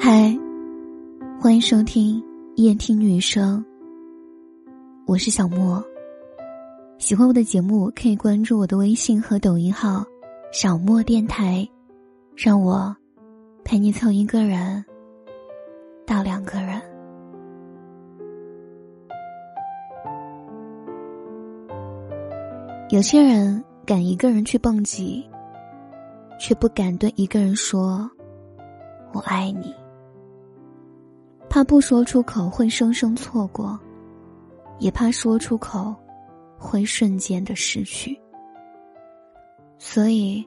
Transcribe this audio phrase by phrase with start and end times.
[0.00, 0.36] 嗨，
[1.40, 2.22] 欢迎收听
[2.56, 3.64] 夜听女生。
[5.06, 5.82] 我是小莫。
[6.98, 10.04] 喜欢我的节目，可以关注我的微信和抖音号
[10.52, 11.68] “小莫电台”，
[12.36, 12.94] 让我
[13.64, 14.84] 陪你从一个人
[16.06, 16.80] 到两个人。
[22.88, 25.24] 有些人敢一个人去蹦极，
[26.38, 28.10] 却不敢对一个人说
[29.12, 29.74] “我爱你”，
[31.52, 33.78] 怕不说出口会生生错过，
[34.78, 35.94] 也怕说出口
[36.56, 38.18] 会瞬间的失去。
[39.76, 40.42] 所以，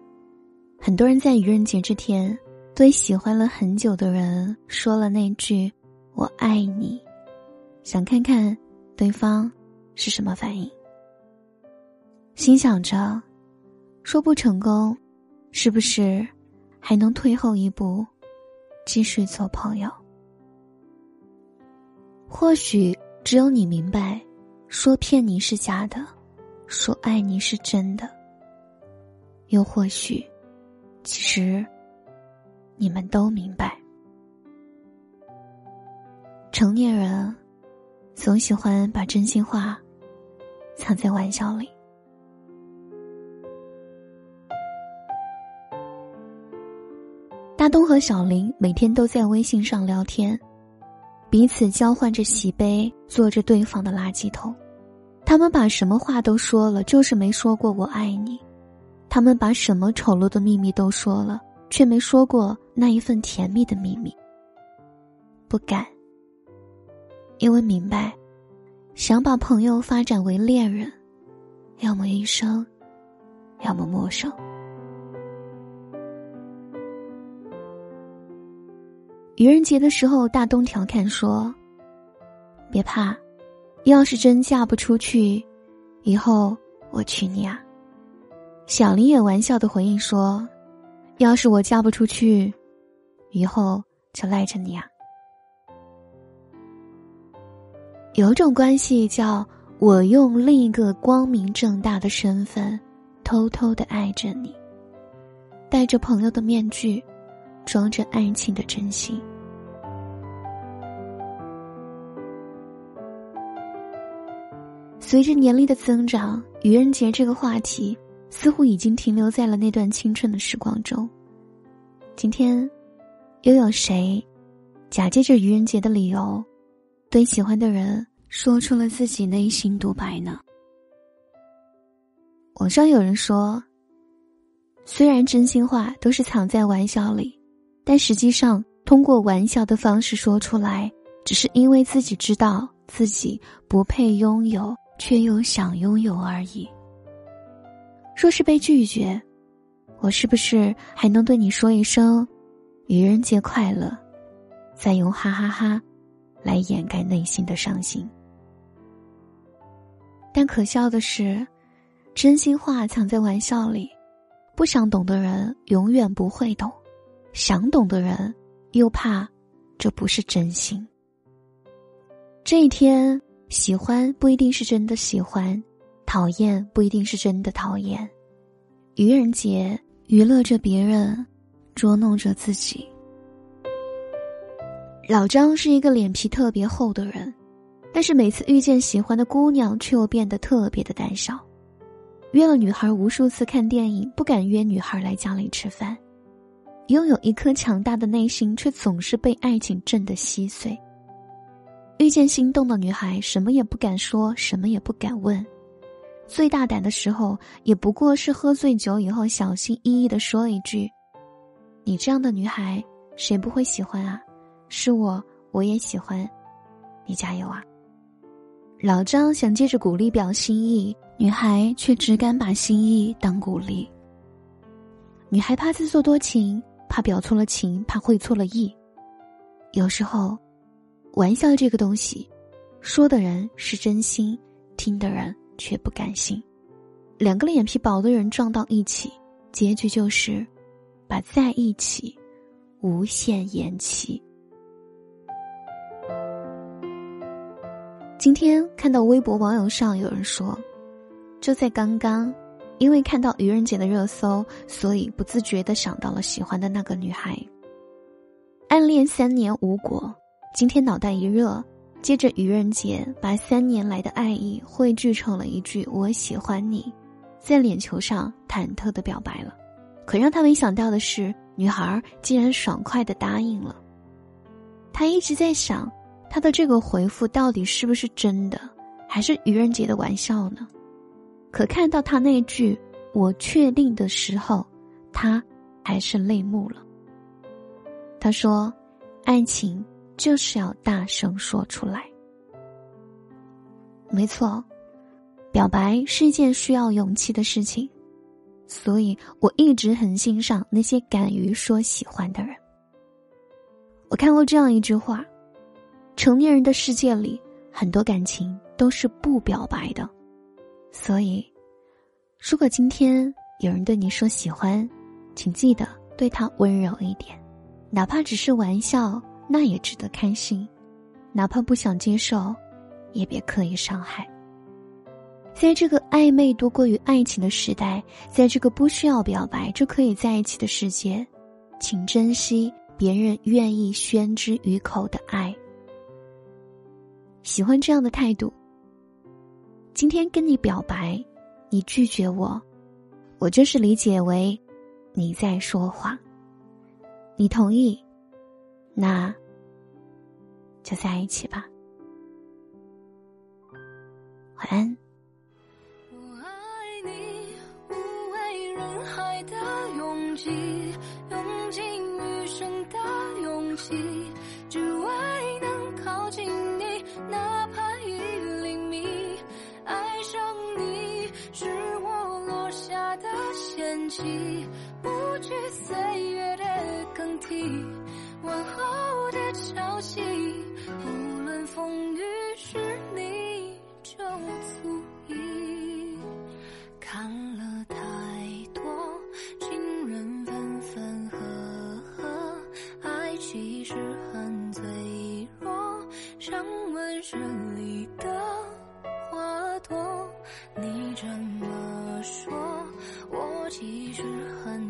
[0.80, 2.36] 很多人在愚人节这天
[2.74, 5.72] 对喜欢了很久的人说了那句
[6.16, 7.00] “我爱你”，
[7.86, 8.58] 想看看
[8.98, 9.52] 对方
[9.94, 10.68] 是什么反应。
[12.34, 13.22] 心想着，
[14.02, 14.98] 说不成功，
[15.52, 16.28] 是不是
[16.80, 18.04] 还能退后一步，
[18.88, 19.88] 继续做朋友？
[22.38, 24.22] 或许只有你明白，
[24.68, 26.06] 说骗你是假的，
[26.68, 28.10] 说爱你是真的。
[29.48, 30.22] 又或许，
[31.06, 31.66] 其实
[32.76, 33.80] 你们都明白，
[36.52, 37.34] 成年人
[38.14, 39.80] 总喜欢把真心话
[40.76, 41.70] 藏在玩笑里。
[47.56, 50.38] 大东和小林每天都在微信上聊天，
[51.36, 54.56] 彼此交换着喜杯，做着对方的垃圾桶。
[55.26, 58.40] 他们把什么话都说了，就是没说过“我爱你”。
[59.12, 64.16] 他们把什么丑陋的秘密都说了，却没说过那一份甜蜜的秘密。
[65.50, 65.86] 不敢，
[67.40, 68.16] 因为明白，
[68.94, 70.90] 想把朋友发展为恋人，
[71.80, 72.66] 要么一生，
[73.60, 74.32] 要么陌生。
[79.36, 81.54] 愚人节的时候，大东调侃说
[82.72, 83.14] ：“别怕，
[83.84, 85.46] 要是真嫁不出去，
[86.04, 86.56] 以后
[86.90, 87.62] 我娶你啊。”
[88.66, 90.48] 小林也玩笑的回应说
[91.20, 92.54] ：“要是我嫁不出去，
[93.32, 94.86] 以后就赖着你啊。”
[98.16, 99.46] 有种关系叫
[99.80, 102.80] 我用另一个光明正大的身份，
[103.26, 104.56] 偷偷的爱着你，
[105.70, 107.04] 戴着朋友的面具。
[107.66, 109.20] 装着爱情的真心。
[115.00, 117.96] 随着年龄的增长，愚人节这个话题
[118.30, 121.08] 似乎已经停留在了那段青春的时光中。
[122.16, 122.70] 今天，
[123.44, 124.26] 又有谁
[124.90, 126.44] 假借着愚人节的理由，
[127.10, 130.40] 对喜欢的人说出了自己内心独白呢？
[132.56, 133.62] 网上有人说，
[134.86, 137.40] 虽然真心话都是藏在玩笑里。
[137.86, 140.92] 但实际上，通过玩笑的方式说出来，
[141.24, 146.68] 只是因为自己知道自己不配拥有，却又想拥有而已。
[148.18, 149.22] 若是被拒绝，
[150.00, 152.28] 我是不是还能对你说一声
[152.90, 153.96] “愚人节快乐”，
[154.76, 155.80] 再用哈哈哈
[156.42, 158.10] 来掩盖内心的伤心？
[160.34, 161.46] 但可笑的是，
[162.16, 163.90] 真心话藏在玩笑里，
[164.56, 166.72] 不想懂的人永远不会懂。
[167.36, 168.34] 想懂的人，
[168.72, 169.28] 又怕
[169.78, 170.88] 这不是真心。
[172.46, 175.62] 这一天，喜欢不一定是真的喜欢，
[176.06, 178.10] 讨厌不一定是真的讨厌。
[178.96, 179.78] 愚人节，
[180.08, 181.28] 娱乐着别人，
[181.76, 182.88] 捉弄着自己。
[185.10, 187.34] 老张是一个脸皮特别厚的人，
[187.94, 191.38] 但是每次遇见喜欢的姑娘，却又变得特别的胆小。
[192.32, 195.98] 约了女孩无数次看电影，不敢约女孩来家里吃饭。
[196.88, 200.78] 拥有一颗强大的内心，却总是被爱情震得稀碎。
[201.98, 205.44] 遇见心动的女孩，什么也不敢说，什么也不敢问。
[206.28, 210.90] 最大胆的时候，也不过是喝醉酒以后，小心翼翼的说一句
[211.84, 212.84] ：“你这样的女孩，
[213.16, 214.22] 谁不会喜欢啊？
[214.70, 216.30] 是我，我也喜欢。
[217.06, 217.64] 你加油啊！”
[218.82, 223.90] 老张想借着鼓励表心意，女孩却只敢把心意当鼓励。
[225.30, 226.62] 女孩怕自作多情。
[226.90, 228.76] 怕表错了情，怕会错了意。
[229.74, 230.38] 有时候，
[231.14, 232.30] 玩笑这个东西，
[232.80, 234.38] 说的人是真心，
[234.78, 236.42] 听的人却不甘心。
[237.18, 239.12] 两个脸皮薄的人撞到一起，
[239.52, 240.46] 结局就是
[241.08, 242.18] 把在一起
[242.82, 244.22] 无限延期。
[248.18, 250.58] 今天看到微博网友上有人说，
[251.42, 252.34] 就在刚刚。
[252.78, 257.38] 因为看到愚人节的热搜，所以不自觉的想到了喜欢的那个女孩。
[258.68, 260.14] 暗恋三年无果，
[260.54, 261.64] 今天脑袋一热，
[262.02, 266.92] 接着愚人节把三年来的爱意汇聚成了一句“我喜欢你”，
[267.40, 269.56] 在脸球上忐忑的表白了。
[270.06, 273.76] 可让他没想到的是，女孩竟然爽快的答应了。
[274.92, 275.92] 他一直在想，
[276.30, 278.60] 他的这个回复到底是不是真的，
[279.08, 280.68] 还是愚人节的玩笑呢？
[281.56, 282.78] 可看到他那句
[283.16, 284.68] “我确定”的时候，
[285.14, 285.42] 他
[285.82, 286.84] 还是泪目了。
[288.20, 288.74] 他说
[289.24, 289.82] ：“爱情
[290.18, 292.04] 就是要大声说出来。”
[294.12, 294.62] 没错，
[295.50, 297.90] 表白是一件需要勇气的事情，
[298.68, 302.54] 所以我一直很欣赏那些敢于说喜欢的人。
[304.10, 305.24] 我看过这样一句话：
[306.18, 307.42] 成年人的世界里，
[307.72, 310.10] 很多感情都是不表白的。
[310.98, 311.46] 所以，
[312.40, 314.90] 如果今天有人对你说喜欢，
[315.36, 315.86] 请记得
[316.18, 317.38] 对他温柔一点，
[317.92, 320.66] 哪怕只是玩笑，那也值得开心；
[321.34, 322.56] 哪怕不想接受，
[323.12, 324.26] 也别刻意伤害。
[325.54, 328.02] 在这个暧昧多过于爱情的时代，
[328.32, 331.28] 在这个不需要表白就可以在一起的世界，
[331.80, 332.74] 请珍惜。
[332.98, 335.54] 别人愿意宣之于口的爱，
[337.44, 338.52] 喜欢这样的态度。
[339.96, 341.24] 今天跟你表白，
[341.70, 342.62] 你拒绝我，
[343.40, 344.62] 我就是理解为
[345.14, 346.20] 你在说谎。
[347.38, 347.98] 你同意，
[348.94, 349.34] 那
[350.84, 351.66] 就在一起吧。
[354.58, 354.95] 晚安。
[374.16, 374.66] 惜
[375.02, 375.10] 不
[375.40, 376.64] 惧岁月的
[377.14, 377.86] 更替
[378.44, 380.22] 往后的朝夕
[381.04, 382.22] 不论风雨
[382.56, 382.78] 是
[383.14, 384.16] 你就
[384.82, 386.18] 足矣
[386.98, 387.96] 看了太
[388.74, 388.82] 多
[389.60, 391.38] 情人分分合
[392.16, 392.58] 合
[393.04, 393.96] 爱其实
[394.32, 394.82] 很脆
[395.60, 396.08] 弱
[396.40, 397.36] 像温室
[397.76, 398.28] 里的
[399.30, 400.32] 花朵
[400.78, 401.28] 你这
[401.60, 402.65] 么说。
[403.70, 404.24] 其实
[404.64, 404.85] 很